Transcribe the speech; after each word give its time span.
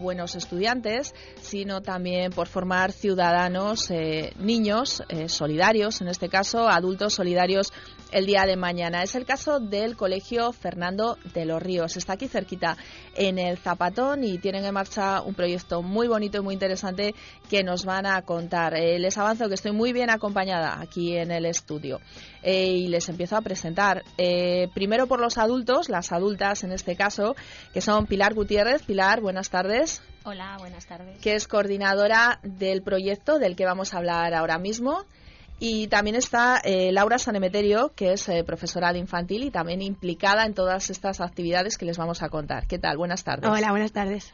Buenos 0.00 0.34
estudiantes, 0.34 1.14
sino 1.42 1.82
también 1.82 2.32
por 2.32 2.46
formar 2.46 2.90
ciudadanos, 2.90 3.90
eh, 3.90 4.32
niños 4.38 5.02
eh, 5.10 5.28
solidarios, 5.28 6.00
en 6.00 6.08
este 6.08 6.30
caso 6.30 6.70
adultos 6.70 7.12
solidarios 7.12 7.70
el 8.14 8.26
día 8.26 8.44
de 8.46 8.56
mañana. 8.56 9.02
Es 9.02 9.16
el 9.16 9.26
caso 9.26 9.58
del 9.58 9.96
Colegio 9.96 10.52
Fernando 10.52 11.18
de 11.34 11.44
los 11.44 11.60
Ríos. 11.60 11.96
Está 11.96 12.12
aquí 12.12 12.28
cerquita 12.28 12.76
en 13.16 13.40
el 13.40 13.58
Zapatón 13.58 14.22
y 14.22 14.38
tienen 14.38 14.64
en 14.64 14.72
marcha 14.72 15.20
un 15.20 15.34
proyecto 15.34 15.82
muy 15.82 16.06
bonito 16.06 16.38
y 16.38 16.40
muy 16.40 16.54
interesante 16.54 17.12
que 17.50 17.64
nos 17.64 17.84
van 17.84 18.06
a 18.06 18.22
contar. 18.22 18.74
Eh, 18.76 19.00
les 19.00 19.18
avanzo 19.18 19.48
que 19.48 19.54
estoy 19.54 19.72
muy 19.72 19.92
bien 19.92 20.10
acompañada 20.10 20.80
aquí 20.80 21.16
en 21.16 21.32
el 21.32 21.44
estudio 21.44 22.00
y 22.44 22.86
les 22.86 23.08
empiezo 23.08 23.36
a 23.36 23.40
presentar. 23.40 24.04
primero 24.74 25.08
por 25.08 25.18
los 25.18 25.36
adultos, 25.36 25.88
las 25.88 26.12
adultas 26.12 26.62
en 26.62 26.70
este 26.70 26.94
caso, 26.94 27.34
que 27.72 27.80
son 27.80 28.06
Pilar 28.06 28.34
Gutiérrez. 28.34 28.82
Pilar, 28.84 29.22
buenas 29.22 29.50
tardes. 29.50 30.02
Hola, 30.24 30.56
buenas 30.60 30.86
tardes. 30.86 31.18
Que 31.20 31.34
es 31.34 31.48
coordinadora 31.48 32.38
del 32.44 32.82
proyecto 32.82 33.40
del 33.40 33.56
que 33.56 33.64
vamos 33.64 33.92
a 33.92 33.98
hablar 33.98 34.34
ahora 34.34 34.58
mismo. 34.58 35.04
Y 35.58 35.86
también 35.86 36.16
está 36.16 36.60
eh, 36.64 36.90
Laura 36.92 37.18
Sanemeterio, 37.18 37.92
que 37.94 38.12
es 38.12 38.28
eh, 38.28 38.42
profesora 38.44 38.92
de 38.92 38.98
infantil 38.98 39.44
y 39.44 39.50
también 39.50 39.82
implicada 39.82 40.44
en 40.44 40.54
todas 40.54 40.90
estas 40.90 41.20
actividades 41.20 41.78
que 41.78 41.86
les 41.86 41.96
vamos 41.96 42.22
a 42.22 42.28
contar. 42.28 42.66
¿Qué 42.66 42.78
tal? 42.78 42.96
Buenas 42.96 43.24
tardes. 43.24 43.48
Hola, 43.48 43.70
buenas 43.70 43.92
tardes. 43.92 44.32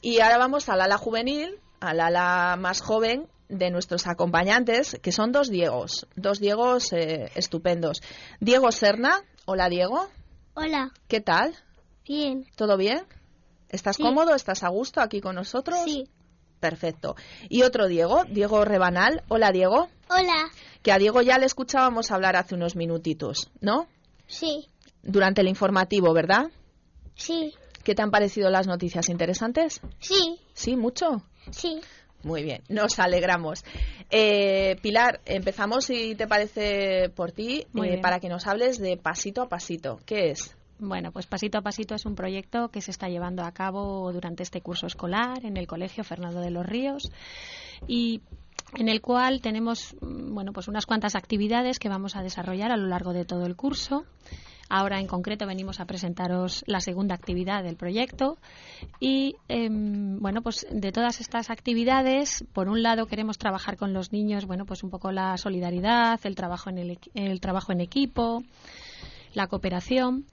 Y 0.00 0.20
ahora 0.20 0.38
vamos 0.38 0.68
al 0.68 0.80
ala 0.80 0.96
juvenil, 0.96 1.58
al 1.80 2.00
ala 2.00 2.56
más 2.58 2.80
joven 2.80 3.26
de 3.48 3.70
nuestros 3.70 4.06
acompañantes, 4.06 4.98
que 5.02 5.12
son 5.12 5.32
dos 5.32 5.50
Diegos, 5.50 6.06
dos 6.14 6.38
Diegos 6.38 6.92
eh, 6.92 7.30
estupendos. 7.34 8.00
Diego 8.38 8.70
Serna. 8.70 9.22
Hola, 9.44 9.68
Diego. 9.68 10.08
Hola. 10.54 10.92
¿Qué 11.08 11.20
tal? 11.20 11.54
Bien. 12.06 12.46
¿Todo 12.56 12.76
bien? 12.76 13.02
¿Estás 13.68 13.98
cómodo? 13.98 14.34
¿Estás 14.34 14.62
a 14.62 14.68
gusto 14.68 15.00
aquí 15.00 15.20
con 15.20 15.34
nosotros? 15.34 15.78
Sí. 15.84 16.08
Perfecto. 16.60 17.16
Y 17.48 17.62
otro 17.62 17.88
Diego, 17.88 18.24
Diego 18.24 18.64
Rebanal. 18.64 19.22
Hola, 19.28 19.50
Diego. 19.50 19.88
Hola. 20.08 20.50
Que 20.82 20.92
a 20.92 20.98
Diego 20.98 21.22
ya 21.22 21.38
le 21.38 21.46
escuchábamos 21.46 22.10
hablar 22.10 22.36
hace 22.36 22.54
unos 22.54 22.76
minutitos, 22.76 23.50
¿no? 23.60 23.88
Sí. 24.26 24.68
Durante 25.02 25.40
el 25.40 25.48
informativo, 25.48 26.12
¿verdad? 26.12 26.50
Sí. 27.14 27.54
¿Qué 27.82 27.94
te 27.94 28.02
han 28.02 28.10
parecido 28.10 28.50
las 28.50 28.66
noticias 28.66 29.08
interesantes? 29.08 29.80
Sí. 29.98 30.38
¿Sí? 30.52 30.76
¿Mucho? 30.76 31.22
Sí. 31.50 31.80
Muy 32.22 32.42
bien, 32.42 32.62
nos 32.68 32.98
alegramos. 32.98 33.64
Eh, 34.10 34.76
Pilar, 34.82 35.20
empezamos, 35.24 35.86
si 35.86 36.14
te 36.14 36.26
parece, 36.26 37.08
por 37.08 37.32
ti, 37.32 37.66
eh, 37.82 37.98
para 38.02 38.20
que 38.20 38.28
nos 38.28 38.46
hables 38.46 38.78
de 38.78 38.98
pasito 38.98 39.42
a 39.42 39.48
pasito. 39.48 40.00
¿Qué 40.04 40.30
es? 40.30 40.54
Bueno, 40.80 41.12
pues 41.12 41.26
Pasito 41.26 41.58
a 41.58 41.62
Pasito 41.62 41.94
es 41.94 42.06
un 42.06 42.14
proyecto 42.14 42.68
que 42.70 42.80
se 42.80 42.90
está 42.90 43.08
llevando 43.08 43.44
a 43.44 43.52
cabo 43.52 44.10
durante 44.12 44.42
este 44.42 44.62
curso 44.62 44.86
escolar 44.86 45.44
en 45.44 45.58
el 45.58 45.66
Colegio 45.66 46.04
Fernando 46.04 46.40
de 46.40 46.50
los 46.50 46.64
Ríos 46.64 47.12
y 47.86 48.22
en 48.78 48.88
el 48.88 49.02
cual 49.02 49.42
tenemos 49.42 49.94
mm, 50.00 50.32
bueno, 50.32 50.52
pues 50.54 50.68
unas 50.68 50.86
cuantas 50.86 51.16
actividades 51.16 51.78
que 51.78 51.90
vamos 51.90 52.16
a 52.16 52.22
desarrollar 52.22 52.72
a 52.72 52.78
lo 52.78 52.86
largo 52.86 53.12
de 53.12 53.26
todo 53.26 53.44
el 53.44 53.56
curso. 53.56 54.04
Ahora 54.70 55.00
en 55.00 55.06
concreto 55.06 55.46
venimos 55.46 55.80
a 55.80 55.84
presentaros 55.84 56.64
la 56.66 56.80
segunda 56.80 57.14
actividad 57.14 57.62
del 57.62 57.76
proyecto 57.76 58.38
y 59.00 59.34
em, 59.48 60.18
bueno 60.20 60.40
pues 60.42 60.66
de 60.70 60.92
todas 60.92 61.20
estas 61.20 61.50
actividades 61.50 62.44
por 62.52 62.68
un 62.68 62.82
lado 62.82 63.06
queremos 63.06 63.36
trabajar 63.36 63.76
con 63.76 63.92
los 63.92 64.12
niños 64.12 64.46
bueno 64.46 64.66
pues 64.66 64.84
un 64.84 64.90
poco 64.90 65.10
la 65.10 65.36
solidaridad 65.38 66.20
el 66.22 66.36
trabajo 66.36 66.70
en 66.70 66.78
el, 66.78 66.98
el 67.14 67.40
trabajo 67.40 67.72
en 67.72 67.80
equipo 67.80 68.44
la 69.34 69.48
cooperación 69.48 70.24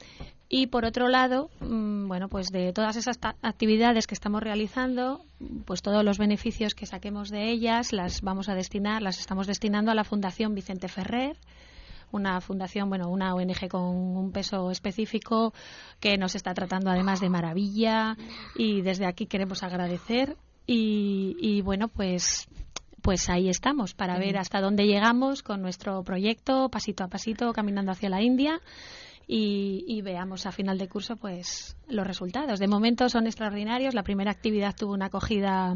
y 0.49 0.67
por 0.67 0.85
otro 0.85 1.09
lado, 1.09 1.49
mm, 1.59 2.07
bueno, 2.07 2.29
pues 2.29 2.47
de 2.47 2.71
todas 2.71 2.95
esas 2.95 3.19
actividades 3.41 4.07
que 4.07 4.13
estamos 4.13 4.41
realizando, 4.41 5.21
pues 5.65 5.81
todos 5.81 6.05
los 6.05 6.17
beneficios 6.17 6.73
que 6.73 6.85
saquemos 6.85 7.29
de 7.29 7.49
ellas 7.49 7.91
las 7.91 8.21
vamos 8.21 8.47
a 8.47 8.55
destinar, 8.55 9.01
las 9.01 9.19
estamos 9.19 9.47
destinando 9.47 9.91
a 9.91 9.95
la 9.95 10.05
Fundación 10.05 10.55
Vicente 10.55 10.87
Ferrer, 10.87 11.35
una 12.11 12.39
fundación, 12.39 12.87
bueno, 12.87 13.09
una 13.09 13.35
ONG 13.35 13.67
con 13.69 13.83
un 13.83 14.31
peso 14.31 14.71
específico 14.71 15.53
que 15.99 16.17
nos 16.17 16.35
está 16.35 16.53
tratando 16.53 16.89
además 16.89 17.19
de 17.19 17.27
maravilla 17.27 18.15
y 18.55 18.81
desde 18.81 19.05
aquí 19.05 19.25
queremos 19.25 19.63
agradecer 19.63 20.37
y, 20.65 21.35
y 21.41 21.61
bueno, 21.61 21.89
pues 21.89 22.47
pues 23.01 23.29
ahí 23.29 23.47
estamos 23.47 23.93
para 23.93 24.17
ver 24.17 24.37
hasta 24.37 24.59
dónde 24.59 24.85
llegamos 24.85 25.41
con 25.41 25.61
nuestro 25.61 26.03
proyecto, 26.03 26.69
pasito 26.69 27.05
a 27.05 27.07
pasito, 27.07 27.53
caminando 27.53 27.91
hacia 27.91 28.09
la 28.09 28.21
India 28.21 28.59
y, 29.27 30.01
veamos 30.01 30.45
a 30.45 30.51
final 30.51 30.77
de 30.77 30.87
curso 30.87 31.17
pues 31.17 31.75
los 31.87 32.07
resultados. 32.07 32.59
De 32.59 32.67
momento 32.67 33.09
son 33.09 33.27
extraordinarios. 33.27 33.93
La 33.93 34.03
primera 34.03 34.31
actividad 34.31 34.75
tuvo 34.75 34.93
una 34.93 35.07
acogida 35.07 35.75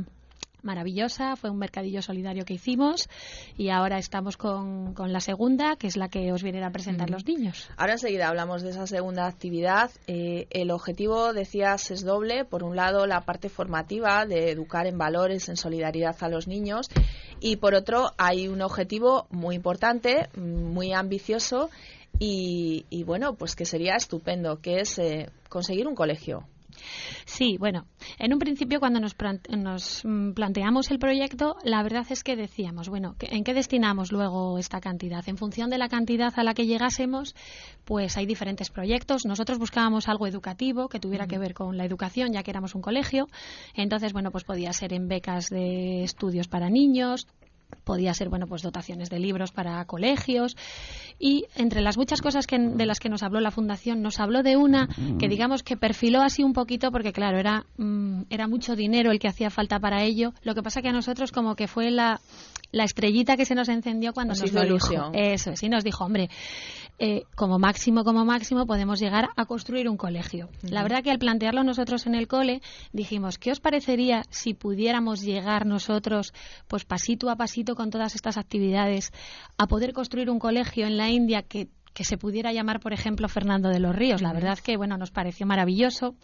maravillosa, 0.63 1.35
fue 1.35 1.49
un 1.49 1.57
mercadillo 1.57 2.03
solidario 2.03 2.45
que 2.45 2.53
hicimos 2.53 3.09
y 3.57 3.69
ahora 3.69 3.97
estamos 3.97 4.37
con, 4.37 4.93
con 4.93 5.11
la 5.11 5.19
segunda, 5.19 5.75
que 5.75 5.87
es 5.87 5.97
la 5.97 6.07
que 6.07 6.31
os 6.31 6.43
vienen 6.43 6.63
a 6.63 6.71
presentar 6.71 7.09
los 7.09 7.25
niños. 7.25 7.67
Ahora 7.77 7.93
enseguida 7.93 8.27
hablamos 8.27 8.61
de 8.61 8.69
esa 8.69 8.85
segunda 8.85 9.25
actividad. 9.25 9.89
Eh, 10.05 10.45
el 10.51 10.69
objetivo, 10.69 11.33
decías, 11.33 11.89
es 11.89 12.03
doble. 12.03 12.45
Por 12.45 12.63
un 12.63 12.75
lado, 12.75 13.07
la 13.07 13.21
parte 13.21 13.49
formativa 13.49 14.25
de 14.27 14.51
educar 14.51 14.85
en 14.85 14.99
valores, 14.99 15.49
en 15.49 15.57
solidaridad 15.57 16.15
a 16.21 16.29
los 16.29 16.47
niños 16.47 16.89
y 17.43 17.55
por 17.55 17.73
otro, 17.73 18.13
hay 18.19 18.47
un 18.47 18.61
objetivo 18.61 19.25
muy 19.31 19.55
importante, 19.55 20.29
muy 20.37 20.93
ambicioso 20.93 21.71
y, 22.23 23.03
bueno, 23.03 23.33
pues 23.33 23.55
que 23.55 23.65
sería 23.65 23.95
estupendo, 23.95 24.61
que 24.61 24.81
es 24.81 24.99
eh, 24.99 25.29
conseguir 25.49 25.87
un 25.87 25.95
colegio. 25.95 26.45
Sí, 27.25 27.57
bueno, 27.59 27.85
en 28.17 28.33
un 28.33 28.39
principio 28.39 28.79
cuando 28.79 28.99
nos, 28.99 29.15
nos, 29.49 30.05
mm, 30.05 30.33
planteamos 30.33 30.91
el 30.91 30.99
proyecto, 30.99 31.55
la 31.63 31.81
verdad 31.83 32.05
es 32.09 32.23
que 32.23 32.35
decíamos, 32.35 32.89
bueno, 32.89 33.15
¿en 33.19 33.43
qué 33.43 33.53
destinamos 33.53 34.11
luego 34.11 34.57
esta 34.57 34.79
cantidad? 34.79 35.27
En 35.27 35.37
función 35.37 35.69
de 35.69 35.77
la 35.77 35.89
cantidad 35.89 36.31
a 36.35 36.43
la 36.43 36.53
que 36.53 36.67
llegásemos, 36.67 37.35
pues 37.85 38.17
hay 38.17 38.25
diferentes 38.25 38.69
proyectos. 38.69 39.25
Nosotros 39.25 39.57
buscábamos 39.57 40.07
algo 40.07 40.27
educativo 40.27 40.89
que 40.89 40.99
tuviera 40.99 41.27
que 41.27 41.39
ver 41.39 41.53
con 41.53 41.75
la 41.75 41.85
educación, 41.85 42.33
ya 42.33 42.43
que 42.43 42.51
éramos 42.51 42.75
un 42.75 42.81
colegio. 42.81 43.27
Entonces, 43.75 44.13
bueno, 44.13 44.31
pues 44.31 44.43
podía 44.43 44.73
ser 44.73 44.93
en 44.93 45.07
becas 45.07 45.47
de 45.49 46.03
estudios 46.03 46.47
para 46.47 46.69
niños, 46.69 47.27
podía 47.83 48.13
ser 48.13 48.29
bueno 48.29 48.47
pues 48.47 48.61
dotaciones 48.61 49.09
de 49.09 49.19
libros 49.19 49.51
para 49.51 49.83
colegios. 49.85 50.57
Y 51.19 51.45
entre 51.55 51.81
las 51.81 51.97
muchas 51.97 52.21
cosas 52.21 52.47
que, 52.47 52.57
de 52.57 52.85
las 52.85 52.99
que 52.99 53.09
nos 53.09 53.23
habló 53.23 53.39
la 53.39 53.51
fundación 53.51 54.01
nos 54.01 54.19
habló 54.19 54.43
de 54.43 54.57
una 54.57 54.89
que 55.19 55.27
digamos 55.27 55.63
que 55.63 55.77
perfiló 55.77 56.21
así 56.21 56.43
un 56.43 56.53
poquito 56.53 56.91
porque 56.91 57.13
claro 57.13 57.37
era 57.37 57.65
mm, 57.77 58.23
era 58.29 58.47
mucho 58.47 58.75
dinero 58.75 59.11
el 59.11 59.19
que 59.19 59.27
hacía 59.27 59.49
falta 59.49 59.79
para 59.79 60.03
ello. 60.03 60.33
Lo 60.43 60.55
que 60.55 60.63
pasa 60.63 60.81
que 60.81 60.89
a 60.89 60.93
nosotros 60.93 61.31
como 61.31 61.55
que 61.55 61.67
fue 61.67 61.91
la 61.91 62.19
la 62.71 62.85
estrellita 62.85 63.35
que 63.35 63.45
se 63.45 63.55
nos 63.55 63.69
encendió 63.69 64.13
cuando 64.13 64.33
nos 64.33 64.53
lo 64.53 64.63
dijo. 64.63 65.11
eso 65.13 65.55
sí 65.55 65.67
nos 65.67 65.83
dijo 65.83 66.05
hombre 66.05 66.29
eh, 67.03 67.23
como 67.35 67.57
máximo, 67.57 68.03
como 68.03 68.25
máximo, 68.25 68.67
podemos 68.67 68.99
llegar 68.99 69.29
a 69.35 69.45
construir 69.45 69.89
un 69.89 69.97
colegio. 69.97 70.49
La 70.61 70.83
verdad 70.83 71.01
que 71.03 71.09
al 71.09 71.17
plantearlo 71.17 71.63
nosotros 71.63 72.05
en 72.05 72.13
el 72.13 72.27
cole, 72.27 72.61
dijimos, 72.93 73.39
¿qué 73.39 73.51
os 73.51 73.59
parecería 73.59 74.21
si 74.29 74.53
pudiéramos 74.53 75.21
llegar 75.21 75.65
nosotros, 75.65 76.31
pues 76.67 76.85
pasito 76.85 77.31
a 77.31 77.37
pasito 77.37 77.73
con 77.73 77.89
todas 77.89 78.13
estas 78.13 78.37
actividades, 78.37 79.11
a 79.57 79.65
poder 79.65 79.93
construir 79.93 80.29
un 80.29 80.37
colegio 80.37 80.85
en 80.85 80.97
la 80.97 81.09
India 81.09 81.41
que 81.41 81.69
que 81.93 82.05
se 82.05 82.17
pudiera 82.17 82.53
llamar, 82.53 82.79
por 82.79 82.93
ejemplo, 82.93 83.27
Fernando 83.27 83.67
de 83.67 83.81
los 83.81 83.93
Ríos. 83.93 84.21
La 84.21 84.31
verdad 84.31 84.57
que, 84.57 84.77
bueno, 84.77 84.97
nos 84.97 85.11
pareció 85.11 85.45
maravilloso. 85.45 86.15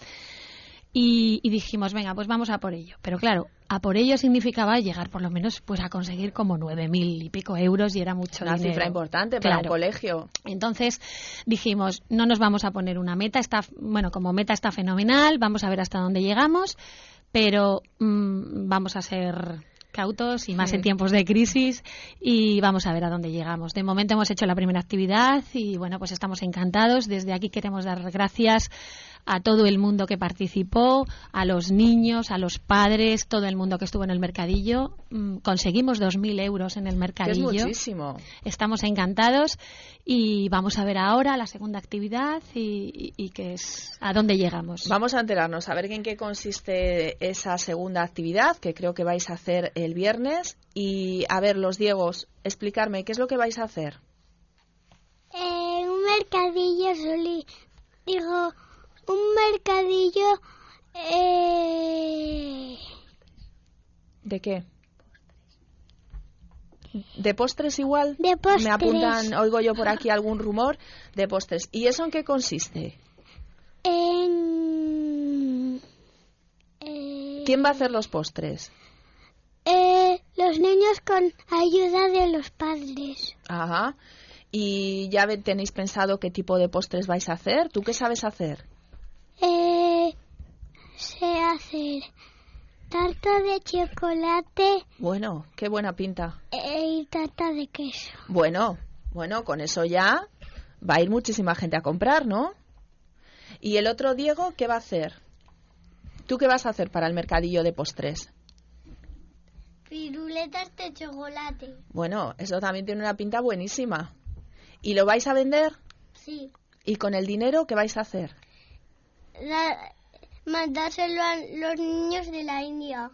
Y, 0.99 1.47
dijimos, 1.47 1.93
venga, 1.93 2.15
pues 2.15 2.25
vamos 2.25 2.49
a 2.49 2.57
por 2.57 2.73
ello. 2.73 2.95
Pero 3.03 3.19
claro, 3.19 3.45
a 3.69 3.79
por 3.79 3.97
ello 3.97 4.17
significaba 4.17 4.79
llegar 4.79 5.11
por 5.11 5.21
lo 5.21 5.29
menos 5.29 5.61
pues 5.61 5.79
a 5.79 5.89
conseguir 5.89 6.33
como 6.33 6.57
nueve 6.57 6.87
mil 6.87 7.21
y 7.21 7.29
pico 7.29 7.55
euros 7.55 7.95
y 7.95 8.01
era 8.01 8.15
mucho 8.15 8.43
una 8.43 8.57
cifra 8.57 8.87
importante 8.87 9.39
para 9.39 9.59
un 9.59 9.65
colegio. 9.65 10.27
Entonces 10.43 10.99
dijimos, 11.45 12.01
no 12.09 12.25
nos 12.25 12.39
vamos 12.39 12.65
a 12.65 12.71
poner 12.71 12.97
una 12.97 13.15
meta, 13.15 13.37
está 13.37 13.61
bueno, 13.79 14.09
como 14.09 14.33
meta 14.33 14.53
está 14.53 14.71
fenomenal, 14.71 15.37
vamos 15.37 15.63
a 15.63 15.69
ver 15.69 15.81
hasta 15.81 15.99
dónde 15.99 16.23
llegamos, 16.23 16.79
pero 17.31 17.83
mm, 17.99 18.67
vamos 18.67 18.95
a 18.95 19.03
ser 19.03 19.59
cautos 19.91 20.49
y 20.49 20.55
más 20.55 20.73
en 20.73 20.81
tiempos 20.81 21.11
de 21.11 21.25
crisis 21.25 21.83
y 22.19 22.59
vamos 22.59 22.87
a 22.87 22.93
ver 22.93 23.03
a 23.03 23.09
dónde 23.11 23.29
llegamos. 23.29 23.73
De 23.73 23.83
momento 23.83 24.15
hemos 24.15 24.31
hecho 24.31 24.47
la 24.47 24.55
primera 24.55 24.79
actividad 24.79 25.43
y 25.53 25.77
bueno, 25.77 25.99
pues 25.99 26.11
estamos 26.11 26.41
encantados. 26.41 27.07
Desde 27.07 27.33
aquí 27.33 27.49
queremos 27.49 27.85
dar 27.85 28.11
gracias 28.11 28.69
a 29.27 29.41
todo 29.41 29.65
el 29.65 29.77
mundo 29.77 30.07
que 30.07 30.17
participó, 30.17 31.05
a 31.31 31.45
los 31.45 31.69
niños, 31.69 32.31
a 32.31 32.37
los 32.37 32.57
padres, 32.59 33.27
todo 33.27 33.45
el 33.45 33.55
mundo 33.55 33.77
que 33.77 33.85
estuvo 33.85 34.03
en 34.05 34.09
el 34.09 34.19
mercadillo. 34.19 34.95
Mm, 35.09 35.37
conseguimos 35.37 36.01
2.000 36.01 36.41
euros 36.41 36.77
en 36.77 36.87
el 36.87 36.95
mercadillo. 36.95 37.51
es 37.51 37.63
muchísimo. 37.65 38.17
Estamos 38.45 38.83
encantados 38.83 39.59
y 40.05 40.47
vamos 40.49 40.79
a 40.79 40.85
ver 40.85 40.97
ahora 40.97 41.35
la 41.35 41.45
segunda 41.45 41.77
actividad 41.77 42.41
y, 42.55 43.13
y, 43.17 43.29
que 43.29 43.53
es 43.53 43.97
a 43.99 44.13
dónde 44.13 44.37
llegamos. 44.37 44.87
Vamos 44.87 45.13
a 45.13 45.19
enterarnos, 45.19 45.67
a 45.67 45.75
ver 45.75 45.91
en 45.91 46.03
qué 46.03 46.15
consiste 46.15 47.17
esa 47.19 47.57
segunda 47.57 48.03
actividad 48.03 48.55
que 48.57 48.73
creo 48.73 48.93
que 48.93 49.03
vais 49.03 49.29
a 49.29 49.33
hacer 49.33 49.73
el 49.75 49.93
viernes 49.93 50.57
y 50.73 51.25
a 51.27 51.41
ver 51.41 51.57
los 51.57 51.77
Diegos, 51.77 52.29
explicarme 52.43 53.03
qué 53.03 53.11
es 53.11 53.19
lo 53.19 53.27
que 53.27 53.35
vais 53.35 53.59
a 53.59 53.63
hacer. 53.63 53.99
Eh, 55.33 55.85
un 55.85 56.03
mercadillo 56.05 56.95
soli 56.95 57.45
digo 58.05 58.53
un 59.07 59.35
mercadillo 59.35 60.41
eh... 60.93 62.77
¿De 64.23 64.39
qué? 64.39 64.63
¿De 67.15 67.33
postres 67.33 67.79
igual? 67.79 68.15
De 68.17 68.37
postres. 68.37 68.63
Me 68.63 68.71
apuntan, 68.71 69.33
oigo 69.35 69.61
yo 69.61 69.73
por 69.73 69.87
aquí 69.87 70.09
algún 70.09 70.39
rumor 70.39 70.77
de 71.15 71.27
postres. 71.27 71.69
¿Y 71.71 71.87
eso 71.87 72.03
en 72.03 72.11
qué 72.11 72.23
consiste? 72.23 72.97
En... 73.83 75.81
Eh... 76.79 77.43
¿Quién 77.45 77.63
va 77.63 77.69
a 77.69 77.73
hacer 77.73 77.91
los 77.91 78.07
postres? 78.07 78.71
Eh, 79.65 80.21
los 80.35 80.59
niños 80.59 81.01
con 81.05 81.31
ayuda 81.51 82.09
de 82.09 82.31
los 82.31 82.49
padres. 82.51 83.35
Ajá. 83.47 83.95
¿Y 84.51 85.09
ya 85.09 85.27
tenéis 85.27 85.71
pensado 85.71 86.19
qué 86.19 86.31
tipo 86.31 86.57
de 86.57 86.69
postres 86.69 87.05
vais 87.05 87.29
a 87.29 87.33
hacer? 87.33 87.69
¿Tú 87.69 87.81
qué 87.81 87.93
sabes 87.93 88.23
hacer? 88.23 88.65
Eh, 89.41 90.13
sé 90.95 91.39
hacer 91.39 92.03
tarta 92.89 93.41
de 93.41 93.59
chocolate. 93.61 94.85
Bueno, 94.97 95.45
qué 95.55 95.69
buena 95.69 95.93
pinta. 95.93 96.41
Eh, 96.51 97.01
y 97.01 97.05
tarta 97.05 97.51
de 97.51 97.67
queso. 97.67 98.11
Bueno, 98.27 98.77
bueno, 99.11 99.43
con 99.43 99.61
eso 99.61 99.85
ya 99.85 100.27
va 100.87 100.95
a 100.95 101.01
ir 101.01 101.09
muchísima 101.09 101.55
gente 101.55 101.77
a 101.77 101.81
comprar, 101.81 102.25
¿no? 102.25 102.53
¿Y 103.59 103.77
el 103.77 103.87
otro 103.87 104.15
Diego 104.15 104.53
qué 104.55 104.67
va 104.67 104.75
a 104.75 104.79
hacer? 104.79 105.13
¿Tú 106.27 106.37
qué 106.37 106.47
vas 106.47 106.65
a 106.65 106.69
hacer 106.69 106.91
para 106.91 107.07
el 107.07 107.13
mercadillo 107.13 107.63
de 107.63 107.73
postres? 107.73 108.31
Piruletas 109.89 110.75
de 110.75 110.93
chocolate. 110.93 111.75
Bueno, 111.89 112.35
eso 112.37 112.59
también 112.59 112.85
tiene 112.85 113.01
una 113.01 113.15
pinta 113.15 113.39
buenísima. 113.39 114.13
¿Y 114.81 114.93
lo 114.93 115.05
vais 115.05 115.25
a 115.27 115.33
vender? 115.33 115.73
Sí. 116.13 116.51
¿Y 116.83 116.97
con 116.97 117.13
el 117.13 117.25
dinero 117.25 117.65
qué 117.65 117.75
vais 117.75 117.95
a 117.97 118.01
hacer? 118.01 118.35
La, 119.41 119.93
mandárselo 120.47 121.21
a 121.21 121.35
los 121.35 121.79
niños 121.79 122.31
de 122.31 122.43
la 122.43 122.63
India. 122.63 123.11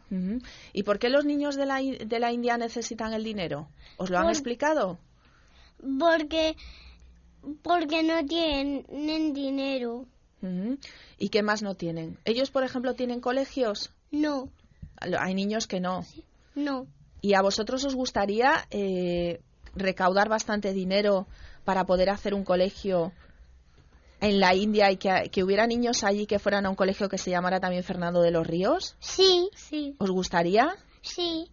¿Y 0.72 0.84
por 0.84 1.00
qué 1.00 1.10
los 1.10 1.26
niños 1.26 1.56
de 1.56 1.66
la, 1.66 1.82
de 1.82 2.20
la 2.20 2.32
India 2.32 2.58
necesitan 2.58 3.14
el 3.14 3.24
dinero? 3.24 3.68
¿Os 3.98 4.10
lo 4.10 4.20
han 4.20 4.30
explicado? 4.30 4.98
Porque, 6.00 6.56
porque 7.62 8.04
no 8.04 8.26
tienen 8.26 9.34
dinero. 9.34 10.06
¿Y 11.18 11.30
qué 11.30 11.42
más 11.42 11.62
no 11.62 11.76
tienen? 11.76 12.18
¿Ellos, 12.26 12.52
por 12.52 12.64
ejemplo, 12.64 12.94
tienen 12.94 13.20
colegios? 13.20 13.92
No. 14.12 14.50
Hay 15.20 15.34
niños 15.34 15.68
que 15.68 15.80
no. 15.80 16.06
No. 16.56 16.86
¿Y 17.22 17.34
a 17.34 17.42
vosotros 17.42 17.84
os 17.86 17.96
gustaría 17.96 18.68
eh, 18.70 19.42
recaudar 19.76 20.30
bastante 20.30 20.74
dinero 20.74 21.26
para 21.64 21.86
poder 21.86 22.10
hacer 22.10 22.34
un 22.34 22.44
colegio 22.44 23.14
en 24.24 24.40
la 24.40 24.56
India 24.56 24.90
y 24.90 24.96
que, 24.96 25.44
hubiera 25.44 25.68
niños 25.68 26.06
allí 26.06 26.26
que 26.26 26.40
fueran 26.40 26.66
a 26.66 26.70
un 26.70 26.78
colegio 26.78 27.10
que 27.10 27.18
se 27.18 27.30
llamara 27.30 27.60
también 27.60 27.84
Fernando 27.84 28.22
de 28.22 28.32
los 28.32 28.48
Ríos? 28.48 28.96
Sí, 29.00 29.50
sí. 29.54 29.96
¿Os 30.00 30.10
gustaría? 30.10 30.76
Sí. 31.02 31.52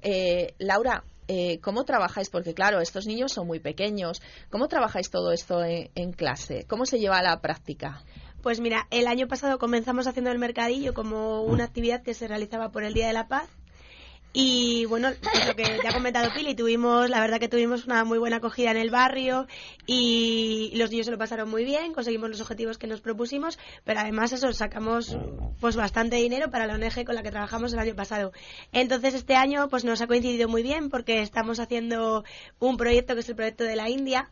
Eh, 0.00 0.54
Laura, 0.58 1.04
eh, 1.28 1.60
¿cómo 1.60 1.84
trabajáis? 1.84 2.30
Porque 2.30 2.54
claro, 2.54 2.80
estos 2.80 3.06
niños 3.06 3.32
son 3.32 3.46
muy 3.46 3.60
pequeños. 3.60 4.22
¿Cómo 4.48 4.66
trabajáis 4.66 5.10
todo 5.10 5.32
esto 5.32 5.62
en, 5.62 6.12
clase? 6.12 6.64
¿Cómo 6.66 6.86
se 6.86 6.98
lleva 6.98 7.18
a 7.18 7.22
la 7.22 7.38
práctica? 7.42 8.02
Pues 8.42 8.60
mira, 8.60 8.86
el 8.90 9.06
año 9.06 9.28
pasado 9.28 9.58
comenzamos 9.58 10.06
haciendo 10.06 10.30
el 10.30 10.38
mercadillo 10.38 10.94
como 10.94 11.42
una 11.42 11.64
actividad 11.64 12.02
que 12.02 12.14
se 12.14 12.28
realizaba 12.28 12.70
por 12.70 12.82
el 12.82 12.94
Día 12.94 13.06
de 13.06 13.12
la 13.12 13.28
Paz 13.28 13.50
y 14.32 14.84
bueno, 14.84 15.10
lo 15.46 15.56
que 15.56 15.80
ya 15.82 15.90
ha 15.90 15.92
comentado 15.92 16.32
Pili, 16.32 16.54
tuvimos, 16.54 17.10
la 17.10 17.20
verdad 17.20 17.40
que 17.40 17.48
tuvimos 17.48 17.86
una 17.86 18.04
muy 18.04 18.18
buena 18.18 18.36
acogida 18.36 18.70
en 18.70 18.76
el 18.76 18.90
barrio 18.90 19.48
y 19.86 20.72
los 20.76 20.90
niños 20.90 21.06
se 21.06 21.12
lo 21.12 21.18
pasaron 21.18 21.50
muy 21.50 21.64
bien, 21.64 21.92
conseguimos 21.92 22.30
los 22.30 22.40
objetivos 22.40 22.78
que 22.78 22.86
nos 22.86 23.00
propusimos, 23.00 23.58
pero 23.84 23.98
además 23.98 24.32
eso, 24.32 24.52
sacamos 24.52 25.16
pues 25.60 25.74
bastante 25.74 26.16
dinero 26.16 26.48
para 26.48 26.66
la 26.66 26.74
ONG 26.74 27.04
con 27.04 27.16
la 27.16 27.24
que 27.24 27.32
trabajamos 27.32 27.72
el 27.72 27.80
año 27.80 27.96
pasado. 27.96 28.32
Entonces 28.70 29.14
este 29.14 29.34
año 29.34 29.68
pues 29.68 29.84
nos 29.84 30.00
ha 30.00 30.06
coincidido 30.06 30.48
muy 30.48 30.62
bien 30.62 30.90
porque 30.90 31.22
estamos 31.22 31.58
haciendo 31.58 32.24
un 32.60 32.76
proyecto 32.76 33.14
que 33.14 33.20
es 33.20 33.28
el 33.28 33.34
proyecto 33.34 33.64
de 33.64 33.74
la 33.74 33.88
India, 33.88 34.30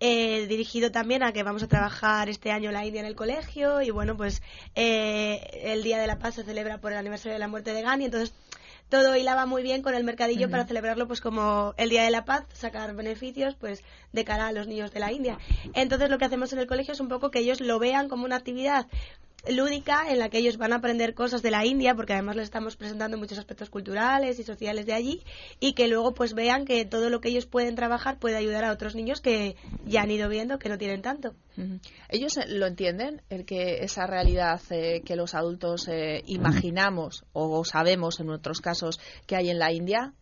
eh, 0.00 0.46
dirigido 0.46 0.90
también 0.90 1.22
a 1.22 1.32
que 1.32 1.42
vamos 1.42 1.62
a 1.62 1.68
trabajar 1.68 2.30
este 2.30 2.52
año 2.52 2.70
la 2.70 2.86
India 2.86 3.00
en 3.00 3.06
el 3.06 3.14
colegio 3.14 3.80
y 3.80 3.90
bueno 3.90 4.14
pues 4.16 4.42
eh, 4.74 5.40
el 5.64 5.82
Día 5.82 5.98
de 5.98 6.06
la 6.06 6.18
Paz 6.18 6.34
se 6.34 6.42
celebra 6.42 6.78
por 6.78 6.92
el 6.92 6.98
aniversario 6.98 7.32
de 7.32 7.38
la 7.38 7.48
muerte 7.48 7.72
de 7.72 7.80
Gandhi 7.80 8.04
entonces 8.04 8.34
todo 8.88 9.16
hilaba 9.16 9.46
muy 9.46 9.62
bien 9.62 9.82
con 9.82 9.94
el 9.94 10.04
mercadillo 10.04 10.50
para 10.50 10.66
celebrarlo 10.66 11.06
pues 11.06 11.20
como 11.20 11.74
el 11.76 11.90
Día 11.90 12.04
de 12.04 12.10
la 12.10 12.24
Paz, 12.24 12.44
sacar 12.52 12.94
beneficios 12.94 13.54
pues 13.54 13.82
de 14.12 14.24
cara 14.24 14.46
a 14.46 14.52
los 14.52 14.66
niños 14.68 14.92
de 14.92 15.00
la 15.00 15.12
India. 15.12 15.38
Entonces 15.74 16.10
lo 16.10 16.18
que 16.18 16.24
hacemos 16.24 16.52
en 16.52 16.60
el 16.60 16.66
colegio 16.66 16.92
es 16.92 17.00
un 17.00 17.08
poco 17.08 17.30
que 17.30 17.40
ellos 17.40 17.60
lo 17.60 17.78
vean 17.78 18.08
como 18.08 18.24
una 18.24 18.36
actividad 18.36 18.86
lúdica 19.48 20.04
en 20.08 20.18
la 20.18 20.28
que 20.28 20.38
ellos 20.38 20.56
van 20.56 20.72
a 20.72 20.76
aprender 20.76 21.14
cosas 21.14 21.42
de 21.42 21.50
la 21.50 21.64
India, 21.64 21.94
porque 21.94 22.12
además 22.12 22.36
les 22.36 22.44
estamos 22.44 22.76
presentando 22.76 23.18
muchos 23.18 23.38
aspectos 23.38 23.70
culturales 23.70 24.38
y 24.38 24.44
sociales 24.44 24.86
de 24.86 24.92
allí, 24.92 25.22
y 25.60 25.74
que 25.74 25.88
luego 25.88 26.14
pues 26.14 26.34
vean 26.34 26.64
que 26.64 26.84
todo 26.84 27.10
lo 27.10 27.20
que 27.20 27.28
ellos 27.28 27.46
pueden 27.46 27.74
trabajar 27.74 28.18
puede 28.18 28.36
ayudar 28.36 28.64
a 28.64 28.72
otros 28.72 28.94
niños 28.94 29.20
que 29.20 29.56
ya 29.84 30.02
han 30.02 30.10
ido 30.10 30.28
viendo 30.28 30.58
que 30.58 30.68
no 30.68 30.78
tienen 30.78 31.02
tanto. 31.02 31.34
¿Ellos 32.08 32.36
eh, 32.36 32.44
lo 32.48 32.66
entienden? 32.66 33.22
El 33.30 33.44
que 33.44 33.84
esa 33.84 34.06
realidad 34.06 34.60
eh, 34.70 35.02
que 35.04 35.16
los 35.16 35.34
adultos 35.34 35.88
eh, 35.88 36.22
imaginamos 36.26 37.24
o 37.32 37.64
sabemos 37.64 38.20
en 38.20 38.30
otros 38.30 38.60
casos 38.60 39.00
que 39.26 39.36
hay 39.36 39.50
en 39.50 39.58
la 39.58 39.72
India, 39.72 40.12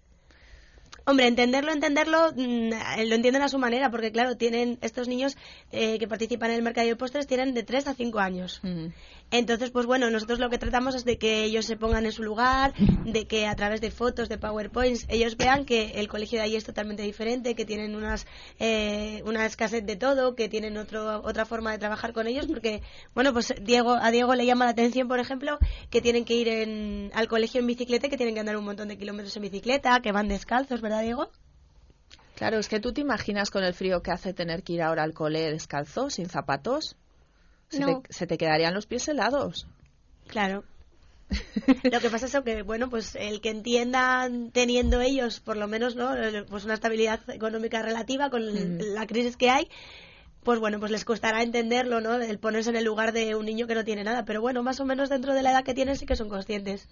Hombre, 1.06 1.26
entenderlo, 1.26 1.70
entenderlo, 1.70 2.32
mm, 2.34 2.70
lo 3.06 3.14
entienden 3.14 3.42
a 3.42 3.48
su 3.50 3.58
manera, 3.58 3.90
porque 3.90 4.10
claro, 4.10 4.36
tienen 4.36 4.78
estos 4.80 5.06
niños 5.06 5.36
eh, 5.70 5.98
que 5.98 6.08
participan 6.08 6.50
en 6.50 6.56
el 6.56 6.62
mercado 6.62 6.86
de 6.86 6.96
postres 6.96 7.26
tienen 7.26 7.52
de 7.52 7.62
3 7.62 7.88
a 7.88 7.94
5 7.94 8.18
años. 8.20 8.62
Entonces, 9.30 9.70
pues 9.70 9.84
bueno, 9.84 10.08
nosotros 10.10 10.38
lo 10.38 10.48
que 10.48 10.58
tratamos 10.58 10.94
es 10.94 11.04
de 11.04 11.18
que 11.18 11.44
ellos 11.44 11.66
se 11.66 11.76
pongan 11.76 12.06
en 12.06 12.12
su 12.12 12.22
lugar, 12.22 12.72
de 13.04 13.26
que 13.26 13.46
a 13.46 13.54
través 13.54 13.82
de 13.82 13.90
fotos, 13.90 14.28
de 14.30 14.38
PowerPoints, 14.38 15.04
ellos 15.08 15.36
vean 15.36 15.66
que 15.66 15.92
el 15.96 16.08
colegio 16.08 16.38
de 16.38 16.44
allí 16.44 16.56
es 16.56 16.64
totalmente 16.64 17.02
diferente, 17.02 17.54
que 17.54 17.66
tienen 17.66 17.96
unas, 17.96 18.26
eh, 18.58 19.22
una 19.26 19.44
escasez 19.44 19.84
de 19.84 19.96
todo, 19.96 20.34
que 20.34 20.48
tienen 20.48 20.78
otro, 20.78 21.20
otra 21.22 21.44
forma 21.44 21.72
de 21.72 21.78
trabajar 21.78 22.14
con 22.14 22.26
ellos, 22.28 22.46
porque, 22.46 22.80
bueno, 23.14 23.32
pues 23.34 23.52
Diego, 23.60 23.92
a 23.92 24.10
Diego 24.10 24.34
le 24.34 24.46
llama 24.46 24.64
la 24.64 24.70
atención, 24.70 25.08
por 25.08 25.18
ejemplo, 25.18 25.58
que 25.90 26.00
tienen 26.00 26.24
que 26.24 26.34
ir 26.34 26.48
en, 26.48 27.10
al 27.12 27.28
colegio 27.28 27.60
en 27.60 27.66
bicicleta, 27.66 28.08
que 28.08 28.16
tienen 28.16 28.34
que 28.34 28.40
andar 28.40 28.56
un 28.56 28.64
montón 28.64 28.88
de 28.88 28.96
kilómetros 28.96 29.36
en 29.36 29.42
bicicleta, 29.42 30.00
que 30.00 30.12
van 30.12 30.28
descalzos, 30.28 30.80
¿verdad, 30.80 30.93
Diego? 31.00 31.30
Claro, 32.34 32.58
es 32.58 32.68
que 32.68 32.80
tú 32.80 32.92
te 32.92 33.00
imaginas 33.00 33.50
con 33.50 33.62
el 33.64 33.74
frío 33.74 34.02
que 34.02 34.10
hace 34.10 34.34
tener 34.34 34.62
que 34.62 34.74
ir 34.74 34.82
ahora 34.82 35.04
al 35.04 35.14
cole 35.14 35.52
descalzo, 35.52 36.10
sin 36.10 36.28
zapatos. 36.28 36.96
Se, 37.68 38.26
te, 38.26 38.38
quedarían 38.38 38.74
los 38.74 38.86
pies 38.86 39.08
helados. 39.08 39.66
Claro. 40.26 40.64
Lo 41.90 42.00
que 42.00 42.10
pasa 42.10 42.26
es 42.26 42.36
que, 42.44 42.62
bueno, 42.62 42.90
pues 42.90 43.16
el 43.16 43.40
que 43.40 43.50
entiendan 43.50 44.50
teniendo 44.50 45.00
ellos, 45.00 45.40
por 45.40 45.56
lo 45.56 45.66
menos, 45.66 45.96
¿no? 45.96 46.14
Pues 46.48 46.64
una 46.64 46.74
estabilidad 46.74 47.20
económica 47.30 47.82
relativa 47.82 48.30
con 48.30 48.42
la 48.94 49.06
crisis 49.06 49.36
que 49.36 49.50
hay, 49.50 49.68
pues 50.44 50.60
bueno, 50.60 50.78
pues 50.78 50.92
les 50.92 51.04
costará 51.04 51.42
entenderlo, 51.42 52.00
¿no? 52.00 52.14
El 52.16 52.38
ponerse 52.38 52.70
en 52.70 52.76
el 52.76 52.84
lugar 52.84 53.12
de 53.12 53.34
un 53.34 53.46
niño 53.46 53.66
que 53.66 53.74
no 53.74 53.84
tiene 53.84 54.04
nada. 54.04 54.24
Pero 54.24 54.40
bueno, 54.40 54.62
más 54.62 54.78
o 54.78 54.84
menos 54.84 55.08
dentro 55.08 55.34
de 55.34 55.42
la 55.42 55.52
edad 55.52 55.64
que 55.64 55.74
tienen 55.74 55.96
sí 55.96 56.06
que 56.06 56.16
son 56.16 56.28
conscientes. 56.28 56.86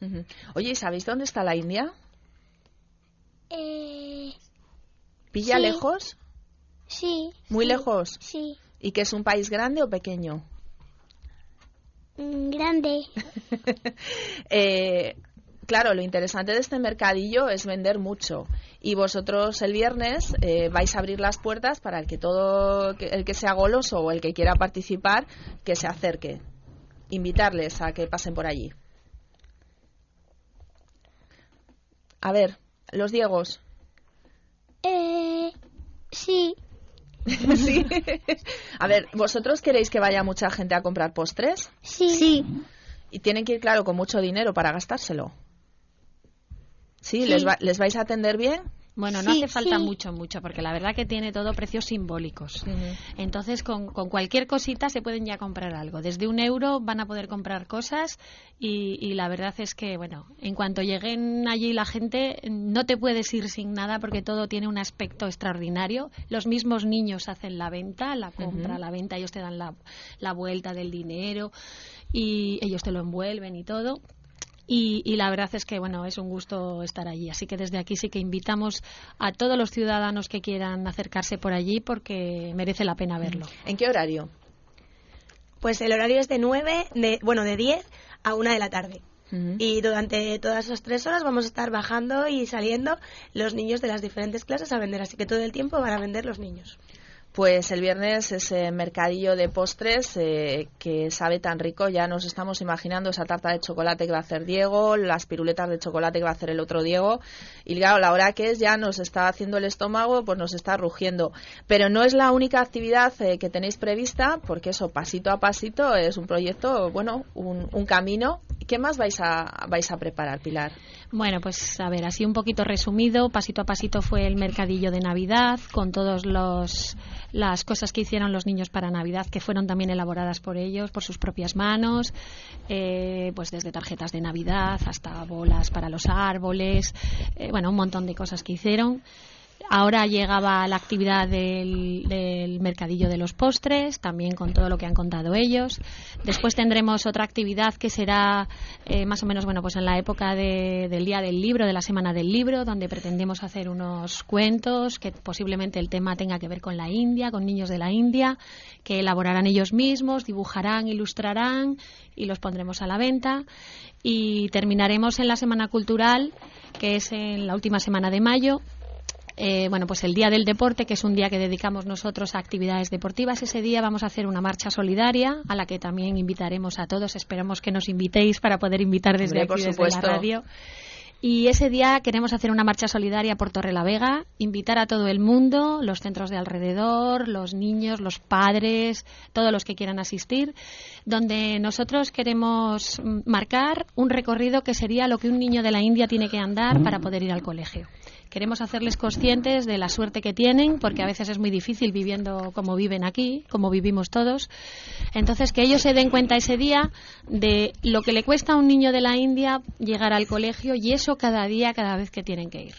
Oye, 0.54 0.70
¿y 0.70 0.74
sabéis 0.74 1.04
dónde 1.04 1.24
está 1.24 1.44
la 1.44 1.54
India? 1.54 1.92
Eh... 3.52 4.32
¿Pilla 5.30 5.58
lejos? 5.58 6.16
Sí. 6.86 7.30
¿Muy 7.48 7.66
lejos? 7.66 8.18
Sí. 8.20 8.58
¿Y 8.80 8.92
que 8.92 9.02
es 9.02 9.12
un 9.12 9.24
país 9.24 9.50
grande 9.50 9.82
o 9.82 9.88
pequeño? 9.88 10.42
Mm, 12.16 12.50
grande. 12.50 13.02
Eh, 14.50 15.16
claro, 15.66 15.94
lo 15.94 16.02
interesante 16.02 16.52
de 16.52 16.58
este 16.58 16.78
mercadillo 16.78 17.48
es 17.48 17.64
vender 17.64 17.98
mucho. 17.98 18.46
Y 18.80 18.94
vosotros 18.94 19.62
el 19.62 19.72
viernes 19.72 20.34
eh, 20.42 20.68
vais 20.68 20.94
a 20.94 20.98
abrir 20.98 21.20
las 21.20 21.38
puertas 21.38 21.80
para 21.80 21.98
el 21.98 22.06
que 22.06 22.18
todo, 22.18 22.90
el 22.98 23.24
que 23.24 23.34
sea 23.34 23.54
goloso 23.54 24.00
o 24.00 24.10
el 24.10 24.20
que 24.20 24.34
quiera 24.34 24.54
participar, 24.54 25.26
que 25.64 25.76
se 25.76 25.86
acerque. 25.86 26.40
Invitarles 27.08 27.80
a 27.80 27.92
que 27.92 28.06
pasen 28.06 28.34
por 28.34 28.46
allí. 28.46 28.72
A 32.20 32.32
ver, 32.32 32.58
los 32.92 33.10
Diegos. 33.12 33.60
Eh, 34.82 35.52
sí. 36.10 36.54
sí. 37.26 37.86
A 38.78 38.86
ver, 38.86 39.06
¿vosotros 39.14 39.60
queréis 39.62 39.90
que 39.90 40.00
vaya 40.00 40.22
mucha 40.22 40.50
gente 40.50 40.74
a 40.74 40.82
comprar 40.82 41.12
postres? 41.14 41.70
Sí. 41.82 42.08
Sí. 42.10 42.44
Y 43.10 43.18
tienen 43.20 43.44
que 43.44 43.54
ir, 43.54 43.60
claro, 43.60 43.84
con 43.84 43.96
mucho 43.96 44.20
dinero 44.20 44.54
para 44.54 44.72
gastárselo. 44.72 45.32
¿Sí? 47.00 47.26
¿Les, 47.26 47.46
va- 47.46 47.58
¿Les 47.60 47.78
vais 47.78 47.94
a 47.96 48.00
atender 48.02 48.36
bien? 48.36 48.62
Bueno, 48.94 49.22
no 49.22 49.32
Sí, 49.32 49.42
hace 49.42 49.52
falta 49.52 49.78
sí. 49.78 49.84
mucho, 49.84 50.12
mucho, 50.12 50.42
porque 50.42 50.60
la 50.60 50.72
verdad 50.72 50.94
que 50.94 51.06
tiene 51.06 51.32
todo 51.32 51.54
precios 51.54 51.86
simbólicos. 51.86 52.62
Entonces, 53.16 53.62
con, 53.62 53.86
con 53.86 54.10
cualquier 54.10 54.46
cosita 54.46 54.90
se 54.90 55.00
pueden 55.00 55.24
ya 55.24 55.38
comprar 55.38 55.74
algo. 55.74 56.02
Desde 56.02 56.26
un 56.28 56.38
euro 56.38 56.78
van 56.80 57.00
a 57.00 57.06
poder 57.06 57.26
comprar 57.26 57.66
cosas 57.66 58.18
y, 58.58 58.98
y 59.00 59.14
la 59.14 59.28
verdad 59.28 59.54
es 59.58 59.74
que, 59.74 59.96
bueno, 59.96 60.26
en 60.40 60.54
cuanto 60.54 60.82
lleguen 60.82 61.48
allí 61.48 61.72
la 61.72 61.86
gente, 61.86 62.36
no 62.50 62.84
te 62.84 62.98
puedes 62.98 63.32
ir 63.32 63.48
sin 63.48 63.72
nada 63.72 63.98
porque 63.98 64.20
todo 64.20 64.46
tiene 64.46 64.68
un 64.68 64.76
aspecto 64.76 65.26
extraordinario. 65.26 66.10
Los 66.28 66.46
mismos 66.46 66.84
niños 66.84 67.28
hacen 67.30 67.56
la 67.56 67.70
venta, 67.70 68.14
la 68.14 68.30
compra, 68.30 68.78
la 68.78 68.90
venta, 68.90 69.16
ellos 69.16 69.32
te 69.32 69.40
dan 69.40 69.56
la, 69.56 69.74
la 70.18 70.32
vuelta 70.34 70.74
del 70.74 70.90
dinero 70.90 71.50
y 72.12 72.58
ellos 72.60 72.82
te 72.82 72.92
lo 72.92 73.00
envuelven 73.00 73.56
y 73.56 73.64
todo. 73.64 74.00
Y, 74.66 75.02
y 75.04 75.16
la 75.16 75.28
verdad 75.28 75.50
es 75.54 75.64
que 75.64 75.78
bueno 75.80 76.06
es 76.06 76.18
un 76.18 76.28
gusto 76.28 76.82
estar 76.82 77.08
allí 77.08 77.28
así 77.30 77.46
que 77.46 77.56
desde 77.56 77.78
aquí 77.78 77.96
sí 77.96 78.10
que 78.10 78.20
invitamos 78.20 78.82
a 79.18 79.32
todos 79.32 79.58
los 79.58 79.70
ciudadanos 79.70 80.28
que 80.28 80.40
quieran 80.40 80.86
acercarse 80.86 81.36
por 81.36 81.52
allí 81.52 81.80
porque 81.80 82.52
merece 82.54 82.84
la 82.84 82.94
pena 82.94 83.18
verlo 83.18 83.46
¿En 83.66 83.76
qué 83.76 83.88
horario? 83.88 84.28
Pues 85.62 85.80
el 85.80 85.92
horario 85.92 86.18
es 86.18 86.26
de 86.26 86.40
9, 86.40 86.88
de, 86.92 87.20
bueno, 87.22 87.44
de 87.44 87.56
10 87.56 87.86
a 88.24 88.34
1 88.34 88.50
de 88.50 88.58
la 88.58 88.68
tarde. 88.68 89.00
Ujú. 89.30 89.54
Y 89.58 89.80
durante 89.80 90.36
todas 90.40 90.66
esas 90.66 90.82
tres 90.82 91.06
horas 91.06 91.22
vamos 91.22 91.44
a 91.44 91.46
estar 91.46 91.70
bajando 91.70 92.26
y 92.26 92.46
saliendo 92.46 92.98
los 93.32 93.54
niños 93.54 93.80
de 93.80 93.86
las 93.86 94.02
diferentes 94.02 94.44
clases 94.44 94.72
a 94.72 94.78
vender. 94.78 95.00
Así 95.00 95.16
que 95.16 95.24
todo 95.24 95.38
el 95.38 95.52
tiempo 95.52 95.80
van 95.80 95.92
a 95.92 96.00
vender 96.00 96.24
los 96.24 96.40
niños. 96.40 96.80
Pues 97.32 97.70
el 97.70 97.80
viernes 97.80 98.30
ese 98.30 98.70
mercadillo 98.72 99.36
de 99.36 99.48
postres 99.48 100.18
eh, 100.18 100.68
que 100.78 101.10
sabe 101.10 101.40
tan 101.40 101.58
rico, 101.58 101.88
ya 101.88 102.06
nos 102.06 102.26
estamos 102.26 102.60
imaginando 102.60 103.08
esa 103.08 103.24
tarta 103.24 103.50
de 103.50 103.58
chocolate 103.58 104.04
que 104.04 104.12
va 104.12 104.18
a 104.18 104.20
hacer 104.20 104.44
Diego, 104.44 104.98
las 104.98 105.24
piruletas 105.24 105.70
de 105.70 105.78
chocolate 105.78 106.18
que 106.18 106.24
va 106.24 106.28
a 106.28 106.34
hacer 106.34 106.50
el 106.50 106.60
otro 106.60 106.82
Diego, 106.82 107.20
y 107.64 107.76
claro, 107.76 108.00
la 108.00 108.12
hora 108.12 108.34
que 108.34 108.50
es 108.50 108.58
ya 108.58 108.76
nos 108.76 108.98
está 108.98 109.28
haciendo 109.28 109.56
el 109.56 109.64
estómago, 109.64 110.26
pues 110.26 110.36
nos 110.36 110.52
está 110.52 110.76
rugiendo. 110.76 111.32
Pero 111.66 111.88
no 111.88 112.02
es 112.02 112.12
la 112.12 112.32
única 112.32 112.60
actividad 112.60 113.14
eh, 113.22 113.38
que 113.38 113.48
tenéis 113.48 113.78
prevista, 113.78 114.38
porque 114.46 114.68
eso 114.70 114.90
pasito 114.90 115.30
a 115.30 115.40
pasito 115.40 115.94
es 115.94 116.18
un 116.18 116.26
proyecto, 116.26 116.90
bueno, 116.90 117.24
un, 117.32 117.66
un 117.72 117.86
camino. 117.86 118.42
¿Qué 118.66 118.78
más 118.78 118.98
vais 118.98 119.18
a, 119.20 119.66
vais 119.68 119.90
a 119.90 119.96
preparar, 119.96 120.40
Pilar? 120.40 120.72
Bueno, 121.10 121.40
pues 121.40 121.78
a 121.80 121.88
ver, 121.90 122.04
así 122.04 122.24
un 122.24 122.32
poquito 122.32 122.64
resumido, 122.64 123.28
pasito 123.28 123.62
a 123.62 123.64
pasito 123.64 124.02
fue 124.02 124.26
el 124.26 124.36
mercadillo 124.36 124.90
de 124.90 125.00
Navidad 125.00 125.60
con 125.72 125.92
todos 125.92 126.24
los 126.24 126.96
las 127.32 127.64
cosas 127.64 127.92
que 127.92 128.02
hicieron 128.02 128.32
los 128.32 128.46
niños 128.46 128.68
para 128.68 128.90
Navidad 128.90 129.26
que 129.26 129.40
fueron 129.40 129.66
también 129.66 129.90
elaboradas 129.90 130.40
por 130.40 130.56
ellos 130.56 130.90
por 130.90 131.02
sus 131.02 131.18
propias 131.18 131.56
manos, 131.56 132.12
eh, 132.68 133.32
pues 133.34 133.50
desde 133.50 133.72
tarjetas 133.72 134.12
de 134.12 134.20
Navidad 134.20 134.80
hasta 134.86 135.24
bolas 135.24 135.70
para 135.70 135.88
los 135.88 136.06
árboles, 136.06 136.94
eh, 137.36 137.50
bueno, 137.50 137.70
un 137.70 137.76
montón 137.76 138.06
de 138.06 138.14
cosas 138.14 138.42
que 138.42 138.52
hicieron. 138.52 139.02
Ahora 139.70 140.06
llegaba 140.06 140.66
la 140.68 140.76
actividad 140.76 141.26
del, 141.28 142.58
mercadillo 142.60 143.08
de 143.08 143.16
los 143.16 143.32
postres, 143.32 144.00
también 144.00 144.32
con 144.34 144.52
todo 144.52 144.68
lo 144.68 144.76
que 144.76 144.84
han 144.86 144.92
contado 144.94 145.34
ellos. 145.34 145.80
Después 146.24 146.54
tendremos 146.54 147.06
otra 147.06 147.24
actividad 147.24 147.74
que 147.74 147.88
será 147.88 148.48
eh, 148.84 149.06
más 149.06 149.22
o 149.22 149.26
menos 149.26 149.44
bueno 149.44 149.62
pues 149.62 149.76
en 149.76 149.84
la 149.84 149.98
época 149.98 150.34
de- 150.34 150.88
del 150.90 151.04
día 151.06 151.20
del 151.20 151.40
libro, 151.40 151.66
de 151.66 151.72
la 151.72 151.80
semana 151.80 152.12
del 152.12 152.30
libro, 152.30 152.64
donde 152.64 152.88
pretendemos 152.88 153.42
hacer 153.42 153.68
unos 153.68 154.22
cuentos 154.24 154.98
que 154.98 155.10
posiblemente 155.12 155.78
el 155.78 155.88
tema 155.88 156.16
tenga 156.16 156.38
que 156.38 156.48
ver 156.48 156.60
con 156.60 156.76
la 156.76 156.90
India, 156.90 157.30
con 157.30 157.46
niños 157.46 157.68
de 157.70 157.78
la 157.78 157.90
India, 157.90 158.38
que 158.84 159.00
elaborarán 159.00 159.46
ellos 159.46 159.72
mismos, 159.72 160.24
dibujarán, 160.26 160.86
ilustrarán 160.88 161.78
y 162.14 162.26
los 162.26 162.38
pondremos 162.38 162.82
a 162.82 162.86
la 162.86 162.98
venta. 162.98 163.44
Y 164.02 164.48
terminaremos 164.50 165.18
en 165.18 165.28
la 165.28 165.36
semana 165.36 165.68
cultural, 165.68 166.32
que 166.78 166.96
es 166.96 167.12
en 167.12 167.46
la 167.46 167.54
última 167.54 167.78
semana 167.78 168.10
de 168.10 168.20
mayo, 168.20 168.60
eh, 169.36 169.68
bueno, 169.68 169.86
pues 169.86 170.04
el 170.04 170.14
Día 170.14 170.30
del 170.30 170.44
Deporte, 170.44 170.86
que 170.86 170.94
es 170.94 171.04
un 171.04 171.14
día 171.14 171.30
que 171.30 171.38
dedicamos 171.38 171.86
nosotros 171.86 172.34
a 172.34 172.38
actividades 172.38 172.90
deportivas. 172.90 173.42
Ese 173.42 173.62
día 173.62 173.80
vamos 173.80 174.02
a 174.02 174.06
hacer 174.06 174.26
una 174.26 174.40
marcha 174.40 174.70
solidaria 174.70 175.42
a 175.48 175.56
la 175.56 175.66
que 175.66 175.78
también 175.78 176.16
invitaremos 176.16 176.78
a 176.78 176.86
todos. 176.86 177.16
Esperamos 177.16 177.60
que 177.60 177.72
nos 177.72 177.88
invitéis 177.88 178.40
para 178.40 178.58
poder 178.58 178.80
invitar 178.80 179.18
desde 179.18 179.36
Hombre, 179.36 179.46
por 179.46 179.56
aquí, 179.56 179.64
desde 179.64 179.72
supuesto. 179.72 180.06
la 180.06 180.12
radio. 180.14 180.44
Y 181.24 181.46
ese 181.46 181.70
día 181.70 182.00
queremos 182.02 182.32
hacer 182.32 182.50
una 182.50 182.64
marcha 182.64 182.88
solidaria 182.88 183.36
por 183.36 183.50
Torrelavega, 183.50 184.26
invitar 184.38 184.76
a 184.80 184.88
todo 184.88 185.06
el 185.06 185.20
mundo, 185.20 185.78
los 185.80 186.00
centros 186.00 186.30
de 186.30 186.36
alrededor, 186.36 187.28
los 187.28 187.54
niños, 187.54 188.00
los 188.00 188.18
padres, 188.18 189.06
todos 189.32 189.52
los 189.52 189.64
que 189.64 189.76
quieran 189.76 190.00
asistir, 190.00 190.52
donde 191.04 191.60
nosotros 191.60 192.10
queremos 192.10 193.00
mm, 193.00 193.20
marcar 193.24 193.86
un 193.94 194.10
recorrido 194.10 194.62
que 194.62 194.74
sería 194.74 195.06
lo 195.06 195.18
que 195.18 195.28
un 195.28 195.38
niño 195.38 195.62
de 195.62 195.70
la 195.70 195.80
India 195.80 196.08
tiene 196.08 196.28
que 196.28 196.38
andar 196.38 196.82
para 196.82 196.98
poder 196.98 197.22
ir 197.22 197.30
al 197.30 197.42
colegio. 197.42 197.86
Queremos 198.32 198.62
hacerles 198.62 198.96
conscientes 198.96 199.66
de 199.66 199.76
la 199.76 199.90
suerte 199.90 200.22
que 200.22 200.32
tienen, 200.32 200.78
porque 200.78 201.02
a 201.02 201.06
veces 201.06 201.28
es 201.28 201.38
muy 201.38 201.50
difícil 201.50 201.92
viviendo 201.92 202.50
como 202.54 202.74
viven 202.76 203.04
aquí, 203.04 203.44
como 203.50 203.68
vivimos 203.68 204.08
todos. 204.08 204.48
Entonces, 205.12 205.52
que 205.52 205.60
ellos 205.60 205.82
se 205.82 205.92
den 205.92 206.08
cuenta 206.08 206.34
ese 206.34 206.56
día 206.56 206.90
de 207.28 207.74
lo 207.82 208.00
que 208.00 208.14
le 208.14 208.22
cuesta 208.22 208.54
a 208.54 208.56
un 208.56 208.68
niño 208.68 208.90
de 208.90 209.02
la 209.02 209.18
India 209.18 209.60
llegar 209.78 210.14
al 210.14 210.26
colegio 210.26 210.74
y 210.74 210.94
eso 210.94 211.18
cada 211.18 211.46
día, 211.46 211.74
cada 211.74 211.98
vez 211.98 212.10
que 212.10 212.22
tienen 212.22 212.48
que 212.48 212.62
ir. 212.62 212.74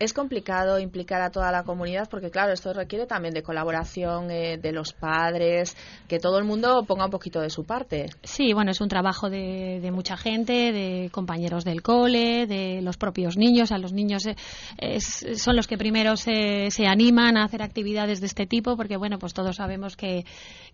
Es 0.00 0.12
complicado 0.12 0.80
implicar 0.80 1.22
a 1.22 1.30
toda 1.30 1.52
la 1.52 1.62
comunidad 1.62 2.08
porque, 2.10 2.30
claro, 2.30 2.52
esto 2.52 2.72
requiere 2.72 3.06
también 3.06 3.32
de 3.32 3.42
colaboración 3.44 4.28
eh, 4.30 4.58
de 4.58 4.72
los 4.72 4.92
padres, 4.92 5.76
que 6.08 6.18
todo 6.18 6.38
el 6.38 6.44
mundo 6.44 6.84
ponga 6.84 7.04
un 7.04 7.10
poquito 7.12 7.40
de 7.40 7.48
su 7.48 7.64
parte. 7.64 8.06
Sí, 8.24 8.52
bueno, 8.52 8.72
es 8.72 8.80
un 8.80 8.88
trabajo 8.88 9.30
de, 9.30 9.78
de 9.80 9.90
mucha 9.92 10.16
gente, 10.16 10.72
de 10.72 11.10
compañeros 11.12 11.64
del 11.64 11.80
cole, 11.82 12.46
de 12.46 12.80
los 12.82 12.96
propios 12.96 13.36
niños. 13.36 13.70
A 13.70 13.78
los 13.78 13.92
niños 13.92 14.26
eh, 14.26 14.34
es- 14.78 15.24
son 15.40 15.54
los 15.54 15.68
que 15.68 15.78
primero 15.78 16.16
se, 16.16 16.70
se 16.72 16.86
animan 16.86 17.36
a 17.36 17.44
hacer 17.44 17.62
actividades 17.62 18.20
de 18.20 18.26
este 18.26 18.46
tipo, 18.46 18.76
porque 18.76 18.96
bueno, 18.96 19.18
pues 19.20 19.32
todos 19.32 19.56
sabemos 19.56 19.96
que, 19.96 20.24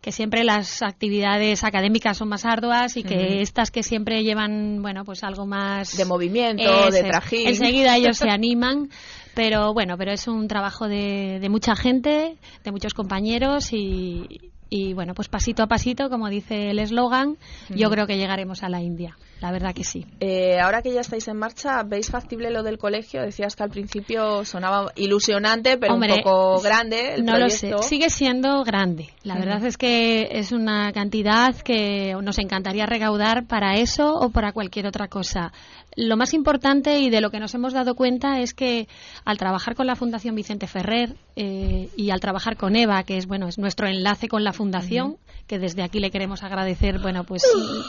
que 0.01 0.13
siempre 0.13 0.45
las 0.45 0.81
actividades 0.83 1.63
académicas 1.63 2.17
son 2.17 2.29
más 2.31 2.47
arduas 2.47 2.97
y 2.97 3.03
que 3.05 3.15
Ujú. 3.17 3.43
estas 3.43 3.71
que 3.71 3.83
siempre 3.83 4.23
llevan, 4.25 4.81
bueno, 4.81 5.05
pues 5.05 5.23
algo 5.25 5.45
más 5.47 5.95
De 5.97 6.07
movimiento, 6.07 6.91
de 6.91 7.03
trajín. 7.05 7.47
Enseguida 7.49 7.97
ellos 7.99 8.17
se 8.17 8.31
animan. 8.31 8.89
Pero 9.35 9.73
bueno, 9.73 9.97
pero 9.97 10.13
es 10.13 10.27
un 10.29 10.49
trabajo 10.49 10.89
de, 10.89 11.39
de 11.41 11.49
mucha 11.49 11.77
gente, 11.77 12.37
de 12.65 12.73
muchos 12.73 12.95
compañeros 12.95 13.73
y, 13.73 14.53
y 14.69 14.95
bueno, 14.95 15.15
pues 15.15 15.29
pasito 15.29 15.63
a 15.63 15.67
pasito, 15.67 16.09
como 16.09 16.29
dice 16.29 16.71
el 16.71 16.79
eslogan, 16.79 17.37
yo 17.69 17.91
creo 17.91 18.07
que 18.07 18.17
llegaremos 18.17 18.63
a 18.63 18.69
la 18.69 18.81
India. 18.81 19.17
La 19.41 19.51
verdad 19.53 19.75
que 19.75 19.85
sí. 19.85 20.05
Eh, 20.21 20.61
ahora 20.61 20.83
que 20.83 20.93
ya 20.93 21.01
estáis 21.01 21.27
en 21.29 21.39
marcha, 21.39 21.83
¿veis 21.83 22.11
factible 22.11 22.51
lo 22.51 22.63
del 22.63 22.77
colegio? 22.77 23.23
Decías 23.23 23.57
que 23.57 23.63
al 23.63 23.71
principio 23.71 24.45
sonaba 24.45 24.93
ilusionante, 24.97 25.79
pero 25.79 25.95
Hombre, 25.95 26.15
un 26.15 26.23
poco 26.23 26.61
grande 26.61 27.15
el 27.15 27.25
no 27.25 27.39
lo 27.39 27.49
sé. 27.49 27.73
Sigue 27.83 28.11
siendo 28.11 28.63
grande. 28.65 29.09
La 29.23 29.37
verdad 29.37 29.65
es 29.65 29.79
que 29.79 30.29
es 30.33 30.53
una 30.53 30.93
cantidad 30.93 31.57
que 31.57 32.15
nos 32.23 32.39
encantaría 32.39 32.85
recaudar 32.87 33.47
para 33.47 33.75
eso 33.75 34.15
o 34.15 34.31
para 34.31 34.53
cualquier 34.53 34.87
otra 34.87 35.09
cosa. 35.09 35.53
Lo 35.97 36.17
más 36.17 36.35
importante 36.35 37.01
y 37.01 37.11
de 37.11 37.21
lo 37.21 37.31
que 37.31 37.41
nos 37.41 37.55
hemos 37.55 37.73
dado 37.73 37.95
cuenta 37.95 38.41
es 38.41 38.55
que 38.55 38.89
al 39.25 39.39
trabajar 39.39 39.75
con 39.75 39.87
la 39.87 39.97
Fundación 39.97 40.35
Vicente 40.35 40.67
Ferrer 40.67 41.17
eh, 41.35 41.89
y 41.97 42.11
al 42.11 42.21
trabajar 42.21 42.57
con 42.57 42.77
Eva, 42.77 43.03
que 43.03 43.17
es 43.17 43.27
bueno 43.27 43.49
es 43.49 43.59
nuestro 43.59 43.89
enlace 43.89 44.29
con 44.29 44.45
la 44.45 44.53
fundación, 44.53 45.17
que 45.51 45.59
desde 45.59 45.83
aquí 45.83 45.99
le 45.99 46.13
queremos 46.13 46.45
agradecer, 46.45 47.01
bueno 47.01 47.25
pues 47.25 47.43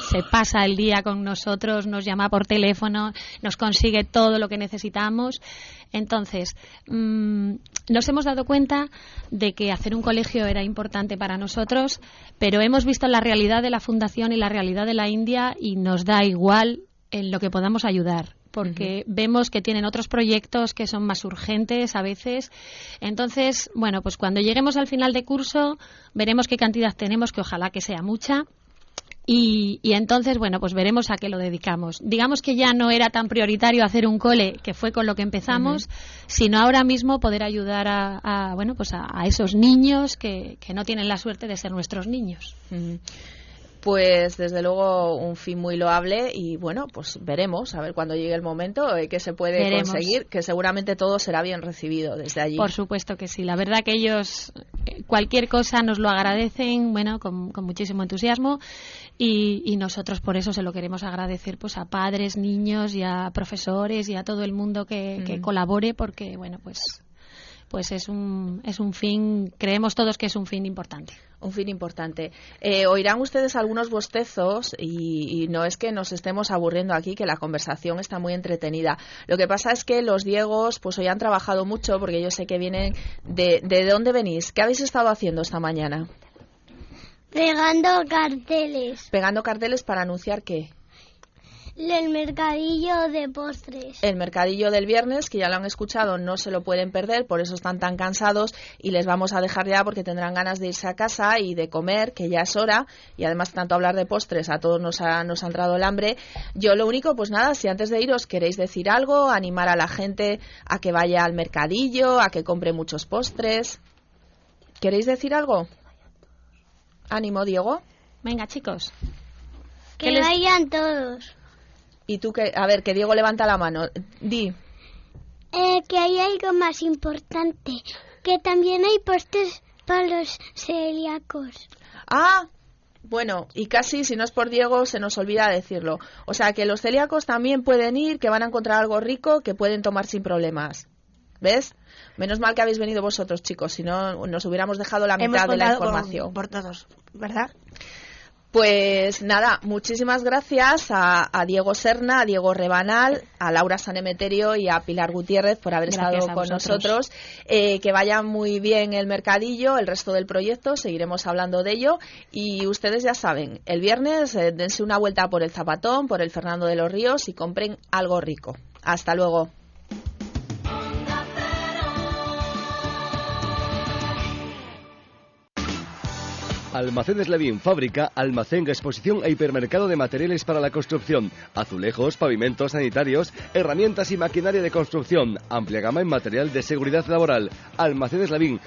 se 0.10 0.24
pasa 0.24 0.66
el 0.66 0.76
día 0.76 1.04
con 1.04 1.24
nosotros, 1.24 1.86
nos 1.86 2.04
llama 2.04 2.28
por 2.28 2.48
teléfono, 2.48 3.14
nos 3.44 3.56
consigue 3.56 4.04
todo 4.04 4.40
lo 4.40 4.50
que 4.50 4.58
necesitamos. 4.58 5.44
Entonces, 5.92 6.56
mm, 6.88 7.54
nos 7.88 8.10
hemos 8.10 8.26
dado 8.26 8.46
cuenta 8.46 8.88
de 9.30 9.54
que 9.54 9.72
hacer 9.72 9.94
un 9.94 10.02
colegio 10.02 10.48
era 10.48 10.64
importante 10.64 11.20
para 11.20 11.38
nosotros, 11.38 12.02
pero 12.40 12.62
hemos 12.62 12.84
visto 12.84 13.08
la 13.08 13.20
realidad 13.20 13.62
de 13.62 13.70
la 13.70 13.80
fundación 13.80 14.32
y 14.32 14.38
la 14.38 14.50
realidad 14.50 14.88
de 14.88 14.96
la 14.96 15.08
India 15.08 15.56
y 15.60 15.76
nos 15.76 16.04
da 16.04 16.24
igual 16.24 16.80
en 17.12 17.30
lo 17.30 17.40
que 17.40 17.52
podamos 17.52 17.86
ayudar 17.86 18.41
porque 18.52 19.04
vemos 19.08 19.50
que 19.50 19.62
tienen 19.62 19.86
otros 19.86 20.08
proyectos 20.08 20.74
que 20.74 20.88
son 20.88 21.04
más 21.04 21.26
urgentes 21.26 21.96
a 21.96 22.02
veces. 22.02 22.52
Entonces, 23.00 23.70
bueno, 23.74 24.02
pues 24.02 24.18
cuando 24.18 24.42
lleguemos 24.42 24.78
al 24.78 24.88
final 24.88 25.14
de 25.14 25.26
curso 25.26 25.78
veremos 26.14 26.48
qué 26.48 26.58
cantidad 26.58 26.96
tenemos, 26.96 27.32
que 27.32 27.42
ojalá 27.42 27.70
que 27.70 27.82
sea 27.82 28.02
mucha, 28.02 28.46
y, 29.26 29.80
y 29.84 29.94
entonces, 29.94 30.38
bueno, 30.38 30.60
pues 30.60 30.74
veremos 30.74 31.12
a 31.12 31.16
qué 31.16 31.30
lo 31.30 31.38
dedicamos. 31.38 32.00
Digamos 32.04 32.42
que 32.42 32.56
ya 32.56 32.74
no 32.74 32.90
era 32.90 33.10
tan 33.10 33.28
prioritario 33.28 33.86
hacer 33.86 34.08
un 34.08 34.18
cole, 34.18 34.58
que 34.64 34.74
fue 34.74 34.92
con 34.92 35.06
lo 35.06 35.16
que 35.16 35.22
empezamos, 35.22 35.88
sino 36.28 36.60
ahora 36.60 36.84
mismo 36.84 37.20
poder 37.20 37.44
ayudar 37.44 37.88
a, 37.88 38.20
a, 38.24 38.56
bueno, 38.56 38.76
pues 38.76 38.94
a, 38.94 39.08
a 39.14 39.28
esos 39.28 39.54
niños 39.54 40.18
que, 40.18 40.58
que 40.60 40.74
no 40.74 40.86
tienen 40.86 41.08
la 41.08 41.18
suerte 41.18 41.48
de 41.48 41.56
ser 41.56 41.72
nuestros 41.72 42.08
niños. 42.08 42.56
Pues 43.82 44.38
desde 44.38 44.62
luego 44.62 45.16
un 45.16 45.36
fin 45.36 45.60
muy 45.60 45.76
loable 45.76 46.32
y 46.34 46.56
bueno, 46.58 46.88
pues 46.88 47.20
veremos 47.22 47.74
a 47.76 47.82
ver 47.82 47.94
cuando 47.94 48.16
llegue 48.16 48.34
el 48.34 48.42
momento 48.42 48.96
eh, 48.96 49.08
que 49.08 49.20
se 49.20 49.34
puede 49.34 49.72
conseguir, 49.76 50.28
que 50.28 50.42
seguramente 50.42 50.96
todo 50.96 51.20
será 51.20 51.42
bien 51.42 51.62
recibido 51.62 52.16
desde 52.16 52.42
allí. 52.42 52.58
Por 52.58 52.72
supuesto 52.72 53.18
que 53.18 53.28
sí, 53.28 53.44
la 53.44 53.56
verdad 53.56 53.80
que 53.84 53.94
ellos 53.94 54.54
eh, 54.86 55.04
cualquier 55.08 55.48
cosa 55.48 55.82
nos 55.82 55.98
lo 55.98 56.10
agradecen, 56.10 56.94
bueno, 56.94 57.20
con, 57.20 57.52
muchísimo 57.62 58.04
entusiasmo 58.04 58.60
y, 59.18 59.78
nosotros 59.82 60.22
por 60.22 60.38
eso 60.38 60.54
se 60.54 60.62
lo 60.62 60.74
queremos 60.74 61.02
agradecer 61.02 61.58
pues 61.58 61.76
a 61.78 61.86
padres, 61.86 62.38
niños 62.38 62.94
y 62.94 63.02
a 63.02 63.32
profesores 63.34 64.08
y 64.10 64.16
a 64.16 64.24
todo 64.24 64.44
el 64.44 64.54
mundo 64.54 64.86
que, 64.86 65.24
que 65.26 65.42
colabore 65.42 65.96
porque 65.96 66.38
bueno, 66.38 66.60
pues 66.64 67.04
pues 67.72 67.94
es 67.94 68.10
un, 68.10 68.62
es 68.66 68.82
un 68.82 68.92
fin, 68.92 69.54
creemos 69.58 69.96
todos 69.96 70.18
que 70.18 70.26
es 70.26 70.36
un 70.36 70.46
fin 70.46 70.66
importante. 70.66 71.14
Un 71.40 71.54
fin 71.54 71.70
importante. 71.70 72.34
Eh, 72.60 72.86
oirán 72.86 73.22
ustedes 73.22 73.56
algunos 73.56 73.90
bostezos 73.90 74.76
y, 74.78 75.48
no 75.48 75.64
es 75.64 75.78
que 75.78 75.94
nos 75.94 76.12
estemos 76.12 76.52
aburriendo 76.52 76.94
aquí, 76.94 77.16
que 77.16 77.26
la 77.26 77.38
conversación 77.38 78.00
está 78.00 78.20
muy 78.20 78.34
entretenida. 78.34 78.98
Lo 79.26 79.38
que 79.38 79.48
pasa 79.48 79.72
es 79.72 79.86
que 79.86 80.02
los 80.02 80.26
Diegos 80.26 80.80
pues 80.80 81.00
hoy 81.00 81.08
han 81.08 81.18
trabajado 81.18 81.66
mucho 81.66 81.98
porque 81.98 82.22
yo 82.22 82.30
sé 82.30 82.46
que 82.46 82.58
vienen 82.58 82.94
de, 83.24 83.62
de 83.64 83.86
dónde 83.86 84.12
venís. 84.12 84.52
¿Qué 84.52 84.62
habéis 84.62 84.82
estado 84.82 85.08
haciendo 85.08 85.42
esta 85.42 85.62
mañana? 85.62 86.08
Pegando 87.32 88.04
carteles. 88.10 89.08
Pegando 89.10 89.42
carteles 89.42 89.84
para 89.84 90.02
anunciar 90.02 90.44
qué? 90.44 90.70
El 91.78 92.10
mercadillo 92.10 93.10
de 93.10 93.30
postres. 93.30 94.04
El 94.04 94.18
mercadillo 94.18 94.72
del 94.72 94.86
viernes, 94.86 95.30
que 95.30 95.38
ya 95.38 95.48
lo 95.48 95.56
han 95.56 95.66
escuchado, 95.66 96.18
no 96.18 96.36
se 96.36 96.52
lo 96.52 96.62
pueden 96.62 96.92
perder, 96.92 97.26
por 97.26 97.40
eso 97.40 97.56
están 97.56 97.80
tan 97.80 97.96
cansados 97.96 98.54
y 98.78 98.92
les 98.92 99.06
vamos 99.06 99.32
a 99.32 99.40
dejar 99.40 99.68
ya 99.68 99.84
porque 99.84 100.04
tendrán 100.04 100.34
ganas 100.34 100.60
de 100.60 100.68
irse 100.68 100.88
a 100.88 100.96
casa 100.96 101.40
y 101.40 101.56
de 101.56 101.70
comer, 101.70 102.14
que 102.14 102.30
ya 102.30 102.42
es 102.42 102.56
hora, 102.58 102.88
y 103.16 103.24
además 103.24 103.54
tanto 103.54 103.76
hablar 103.76 103.96
de 103.96 104.06
postres, 104.06 104.50
a 104.50 104.60
todos 104.60 104.82
nos 104.82 105.00
ha, 105.00 105.24
nos 105.24 105.44
ha 105.44 105.48
entrado 105.48 105.78
el 105.78 105.84
hambre. 105.84 106.18
Yo 106.56 106.76
lo 106.76 106.86
único, 106.88 107.16
pues 107.16 107.32
nada, 107.32 107.56
si 107.56 107.70
antes 107.70 107.90
de 107.90 108.02
iros 108.02 108.28
queréis 108.28 108.58
decir 108.58 108.90
algo, 108.90 109.30
animar 109.30 109.70
a 109.70 109.78
la 109.78 109.88
gente 109.88 110.42
a 110.66 110.80
que 110.80 110.92
vaya 110.92 111.24
al 111.24 111.34
mercadillo, 111.34 112.20
a 112.20 112.30
que 112.30 112.44
compre 112.44 112.74
muchos 112.74 113.06
postres. 113.06 113.80
¿Queréis 114.82 115.06
decir 115.06 115.34
algo? 115.34 115.68
Ánimo, 117.10 117.46
Diego. 117.46 117.82
Venga, 118.24 118.48
chicos. 118.48 118.92
Que 119.98 120.20
vayan 120.20 120.70
todos. 120.70 121.36
Y 122.12 122.18
tú, 122.18 122.34
que, 122.34 122.52
a 122.54 122.68
ver, 122.68 122.84
que 122.84 122.94
Diego 122.94 123.16
levanta 123.16 123.46
la 123.46 123.58
mano. 123.58 123.88
Di. 124.20 124.54
Eh, 125.54 125.82
que 125.88 125.98
hay 125.98 126.20
algo 126.20 126.52
más 126.52 126.82
importante, 126.82 127.72
que 128.22 128.38
también 128.38 128.84
hay 128.84 129.00
postres 129.00 129.64
para 129.86 130.20
los 130.20 130.38
celíacos. 130.54 131.70
Ah, 132.08 132.50
bueno, 133.04 133.48
y 133.54 133.68
casi, 133.68 134.04
si 134.04 134.18
no 134.18 134.26
es 134.26 134.32
por 134.32 134.50
Diego, 134.50 134.86
se 134.86 135.00
nos 135.00 135.18
olvida 135.18 135.48
decirlo. 135.48 136.00
O 136.26 136.34
sea, 136.34 136.52
que 136.52 136.66
los 136.66 136.82
celíacos 136.82 137.26
también 137.26 137.64
pueden 137.64 137.96
ir, 137.96 138.20
que 138.20 138.30
van 138.30 138.44
a 138.44 138.48
encontrar 138.48 138.82
algo 138.82 139.00
rico, 139.00 139.40
que 139.40 139.56
pueden 139.56 139.82
tomar 139.82 140.06
sin 140.06 140.22
problemas. 140.22 140.90
¿Ves? 141.40 141.76
Menos 142.18 142.42
mal 142.42 142.56
que 142.56 142.62
habéis 142.62 142.78
venido 142.78 143.02
vosotros, 143.02 143.42
chicos, 143.42 143.72
si 143.72 143.84
no 143.84 144.28
nos 144.28 144.46
hubiéramos 144.46 144.78
dejado 144.78 145.08
la 145.08 145.16
mitad 145.16 145.48
de 145.48 145.56
la 145.56 145.72
información. 145.72 146.34
por 146.34 146.50
todos, 146.50 146.88
¿verdad? 147.14 147.52
Pues 148.52 149.22
nada, 149.22 149.62
muchísimas 149.64 150.26
gracias 150.26 150.88
a, 150.90 151.30
Diego 151.48 151.74
Serna, 151.74 152.20
a 152.20 152.26
Diego 152.26 152.54
Rebanal, 152.54 153.24
a 153.40 153.50
Laura 153.50 153.78
Sanemeterio 153.78 154.58
y 154.58 154.68
a 154.68 154.82
Pilar 154.82 155.14
Gutiérrez 155.14 155.58
por 155.58 155.74
haber 155.74 155.90
estado 155.90 156.20
con 156.34 156.50
nosotros. 156.50 157.14
Eh, 157.46 157.80
que 157.80 157.94
vaya 157.94 158.22
muy 158.24 158.60
bien 158.60 158.92
el 158.92 159.08
mercadillo, 159.08 159.78
el 159.78 159.88
resto 159.88 160.12
del 160.12 160.26
proyecto, 160.26 160.76
seguiremos 160.76 161.28
hablando 161.28 161.64
de 161.64 161.72
ello. 161.72 162.00
Y 162.30 162.68
ustedes 162.68 163.04
ya 163.04 163.14
saben, 163.14 163.62
el 163.66 163.80
viernes 163.80 164.36
eh, 164.36 164.52
dense 164.52 164.84
una 164.84 164.98
vuelta 164.98 165.30
por 165.30 165.44
el 165.44 165.52
Zapatón, 165.52 166.08
por 166.08 166.22
el 166.22 166.30
Fernando 166.30 166.66
de 166.66 166.76
los 166.76 166.92
Ríos 166.92 167.30
y 167.30 167.34
compren 167.34 167.78
algo 167.90 168.20
rico. 168.20 168.58
Hasta 168.84 169.16
luego. 169.16 169.50
Almacenes 176.74 177.28
Levín, 177.28 177.60
fábrica, 177.60 178.14
almacén, 178.16 178.64
exposición 178.70 179.26
e 179.28 179.30
hipermercado 179.30 179.90
de 179.90 180.00
materiales 180.00 180.46
para 180.46 180.62
la 180.62 180.72
construcción, 180.72 181.30
azulejos, 181.54 182.16
pavimentos 182.16 182.72
sanitarios, 182.72 183.34
herramientas 183.54 184.10
y 184.12 184.18
maquinaria 184.18 184.62
de 184.62 184.72
construcción, 184.72 185.38
amplia 185.50 185.82
gama 185.82 186.00
en 186.00 186.08
material 186.08 186.54
de 186.54 186.64
seguridad 186.64 187.06
laboral. 187.08 187.52
Almacenes 187.76 188.32
Levín, 188.32 188.62